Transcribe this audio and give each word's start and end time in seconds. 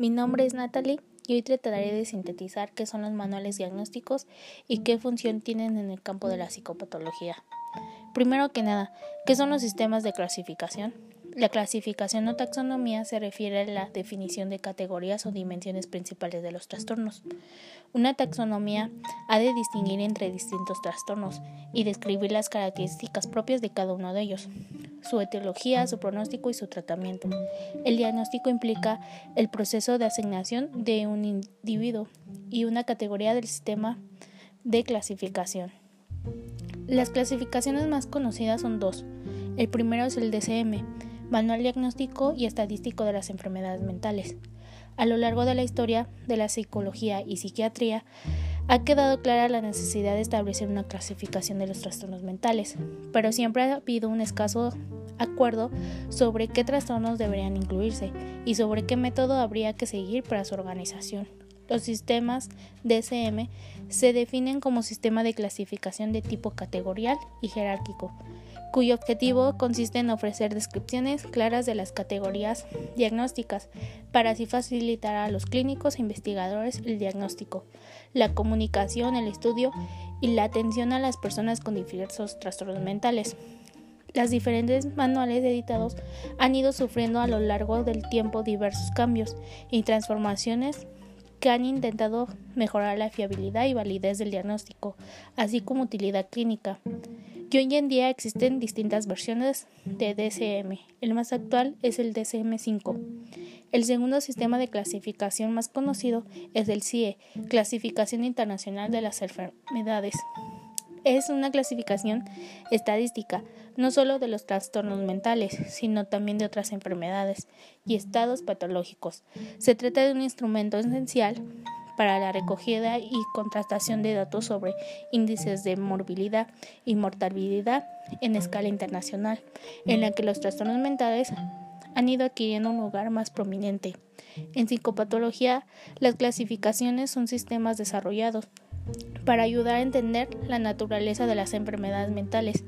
Mi 0.00 0.08
nombre 0.08 0.46
es 0.46 0.54
Natalie 0.54 0.98
y 1.26 1.34
hoy 1.34 1.42
trataré 1.42 1.94
de 1.94 2.04
sintetizar 2.04 2.72
qué 2.72 2.86
son 2.86 3.02
los 3.02 3.12
manuales 3.12 3.58
diagnósticos 3.58 4.26
y 4.66 4.78
qué 4.78 4.98
función 4.98 5.40
tienen 5.40 5.76
en 5.76 5.90
el 5.90 6.02
campo 6.02 6.28
de 6.28 6.36
la 6.36 6.48
psicopatología. 6.48 7.36
Primero 8.14 8.48
que 8.48 8.62
nada, 8.62 8.92
¿qué 9.26 9.36
son 9.36 9.50
los 9.50 9.60
sistemas 9.60 10.02
de 10.02 10.14
clasificación? 10.14 10.94
La 11.36 11.48
clasificación 11.48 12.26
o 12.26 12.34
taxonomía 12.34 13.04
se 13.04 13.20
refiere 13.20 13.60
a 13.60 13.64
la 13.66 13.90
definición 13.90 14.50
de 14.50 14.58
categorías 14.58 15.26
o 15.26 15.30
dimensiones 15.30 15.86
principales 15.86 16.42
de 16.42 16.50
los 16.50 16.66
trastornos. 16.66 17.22
Una 17.92 18.14
taxonomía 18.14 18.90
ha 19.28 19.38
de 19.38 19.52
distinguir 19.54 20.00
entre 20.00 20.32
distintos 20.32 20.82
trastornos 20.82 21.40
y 21.72 21.84
describir 21.84 22.32
las 22.32 22.48
características 22.48 23.26
propias 23.26 23.60
de 23.60 23.70
cada 23.70 23.92
uno 23.92 24.12
de 24.12 24.22
ellos, 24.22 24.48
su 25.02 25.20
etiología, 25.20 25.86
su 25.86 25.98
pronóstico 25.98 26.50
y 26.50 26.54
su 26.54 26.66
tratamiento. 26.66 27.28
El 27.84 27.96
diagnóstico 27.96 28.50
implica 28.50 29.00
el 29.36 29.48
proceso 29.48 29.98
de 29.98 30.06
asignación 30.06 30.70
de 30.84 31.06
un 31.06 31.24
individuo 31.24 32.08
y 32.50 32.64
una 32.64 32.84
categoría 32.84 33.34
del 33.34 33.46
sistema 33.46 33.98
de 34.64 34.84
clasificación. 34.84 35.72
Las 36.86 37.10
clasificaciones 37.10 37.86
más 37.86 38.06
conocidas 38.06 38.60
son 38.60 38.80
dos. 38.80 39.04
El 39.56 39.68
primero 39.68 40.04
es 40.04 40.16
el 40.16 40.30
DCM, 40.30 40.84
Manual 41.30 41.62
Diagnóstico 41.62 42.34
y 42.36 42.46
Estadístico 42.46 43.04
de 43.04 43.12
las 43.12 43.30
Enfermedades 43.30 43.82
Mentales. 43.82 44.36
A 44.96 45.06
lo 45.06 45.16
largo 45.16 45.44
de 45.44 45.54
la 45.54 45.62
historia 45.62 46.08
de 46.26 46.36
la 46.36 46.48
psicología 46.48 47.22
y 47.22 47.36
psiquiatría, 47.36 48.04
ha 48.70 48.84
quedado 48.84 49.20
clara 49.20 49.48
la 49.48 49.60
necesidad 49.60 50.14
de 50.14 50.20
establecer 50.20 50.68
una 50.68 50.84
clasificación 50.84 51.58
de 51.58 51.66
los 51.66 51.80
trastornos 51.80 52.22
mentales, 52.22 52.76
pero 53.12 53.32
siempre 53.32 53.64
ha 53.64 53.74
habido 53.74 54.08
un 54.08 54.20
escaso 54.20 54.72
acuerdo 55.18 55.72
sobre 56.08 56.46
qué 56.46 56.62
trastornos 56.62 57.18
deberían 57.18 57.56
incluirse 57.56 58.12
y 58.44 58.54
sobre 58.54 58.86
qué 58.86 58.96
método 58.96 59.34
habría 59.34 59.72
que 59.72 59.86
seguir 59.86 60.22
para 60.22 60.44
su 60.44 60.54
organización. 60.54 61.26
Los 61.70 61.82
sistemas 61.82 62.48
DSM 62.82 63.48
se 63.88 64.12
definen 64.12 64.58
como 64.58 64.82
sistema 64.82 65.22
de 65.22 65.34
clasificación 65.34 66.12
de 66.12 66.20
tipo 66.20 66.50
categorial 66.50 67.16
y 67.40 67.46
jerárquico, 67.46 68.12
cuyo 68.72 68.96
objetivo 68.96 69.56
consiste 69.56 70.00
en 70.00 70.10
ofrecer 70.10 70.52
descripciones 70.52 71.22
claras 71.22 71.66
de 71.66 71.76
las 71.76 71.92
categorías 71.92 72.66
diagnósticas 72.96 73.68
para 74.10 74.30
así 74.30 74.46
facilitar 74.46 75.14
a 75.14 75.30
los 75.30 75.46
clínicos 75.46 75.94
e 75.96 76.02
investigadores 76.02 76.82
el 76.84 76.98
diagnóstico, 76.98 77.64
la 78.14 78.34
comunicación, 78.34 79.14
el 79.14 79.28
estudio 79.28 79.70
y 80.20 80.34
la 80.34 80.42
atención 80.42 80.92
a 80.92 80.98
las 80.98 81.18
personas 81.18 81.60
con 81.60 81.76
diversos 81.76 82.40
trastornos 82.40 82.80
mentales. 82.80 83.36
Las 84.12 84.30
diferentes 84.30 84.96
manuales 84.96 85.44
editados 85.44 85.94
han 86.36 86.56
ido 86.56 86.72
sufriendo 86.72 87.20
a 87.20 87.28
lo 87.28 87.38
largo 87.38 87.84
del 87.84 88.08
tiempo 88.08 88.42
diversos 88.42 88.90
cambios 88.90 89.36
y 89.70 89.84
transformaciones 89.84 90.88
que 91.40 91.50
han 91.50 91.64
intentado 91.64 92.28
mejorar 92.54 92.98
la 92.98 93.10
fiabilidad 93.10 93.66
y 93.66 93.74
validez 93.74 94.18
del 94.18 94.30
diagnóstico, 94.30 94.96
así 95.36 95.60
como 95.60 95.82
utilidad 95.82 96.28
clínica 96.30 96.78
y 97.52 97.58
hoy 97.58 97.74
en 97.74 97.88
día 97.88 98.10
existen 98.10 98.60
distintas 98.60 99.08
versiones 99.08 99.66
de 99.84 100.14
DSM. 100.14 100.78
El 101.00 101.14
más 101.14 101.32
actual 101.32 101.74
es 101.82 101.98
el 101.98 102.14
DSM-5. 102.14 102.96
El 103.72 103.84
segundo 103.84 104.20
sistema 104.20 104.56
de 104.56 104.68
clasificación 104.68 105.52
más 105.52 105.68
conocido 105.68 106.24
es 106.54 106.68
el 106.68 106.82
CIE, 106.82 107.18
Clasificación 107.48 108.24
Internacional 108.24 108.92
de 108.92 109.00
las 109.00 109.20
Enfermedades. 109.22 110.14
Es 111.04 111.30
una 111.30 111.50
clasificación 111.50 112.24
estadística, 112.70 113.42
no 113.76 113.90
solo 113.90 114.18
de 114.18 114.28
los 114.28 114.46
trastornos 114.46 114.98
mentales, 115.00 115.56
sino 115.68 116.04
también 116.04 116.38
de 116.38 116.44
otras 116.44 116.72
enfermedades 116.72 117.48
y 117.86 117.94
estados 117.94 118.42
patológicos. 118.42 119.22
Se 119.58 119.74
trata 119.74 120.04
de 120.04 120.12
un 120.12 120.20
instrumento 120.20 120.78
esencial 120.78 121.36
para 121.96 122.18
la 122.18 122.32
recogida 122.32 122.98
y 122.98 123.16
contrastación 123.34 124.02
de 124.02 124.14
datos 124.14 124.46
sobre 124.46 124.74
índices 125.12 125.64
de 125.64 125.76
morbilidad 125.76 126.48
y 126.84 126.96
mortalidad 126.96 127.88
en 128.20 128.36
escala 128.36 128.68
internacional, 128.68 129.40
en 129.86 130.00
la 130.00 130.10
que 130.10 130.22
los 130.22 130.40
trastornos 130.40 130.78
mentales 130.78 131.32
han 131.94 132.08
ido 132.08 132.24
adquiriendo 132.24 132.70
un 132.70 132.78
lugar 132.78 133.10
más 133.10 133.30
prominente. 133.30 133.96
En 134.54 134.68
psicopatología, 134.68 135.66
las 135.98 136.14
clasificaciones 136.14 137.10
son 137.10 137.26
sistemas 137.26 137.76
desarrollados 137.76 138.48
para 139.24 139.42
ayudar 139.42 139.76
a 139.76 139.82
entender 139.82 140.28
la 140.46 140.58
naturaleza 140.58 141.26
de 141.26 141.34
las 141.34 141.54
enfermedades 141.54 142.10
mentales 142.10 142.64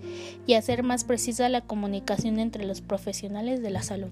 y 0.46 0.54
hacer 0.54 0.82
más 0.82 1.04
precisa 1.04 1.48
la 1.48 1.62
comunicación 1.62 2.38
entre 2.38 2.66
los 2.66 2.80
profesionales 2.80 3.62
de 3.62 3.70
la 3.70 3.82
salud. 3.82 4.10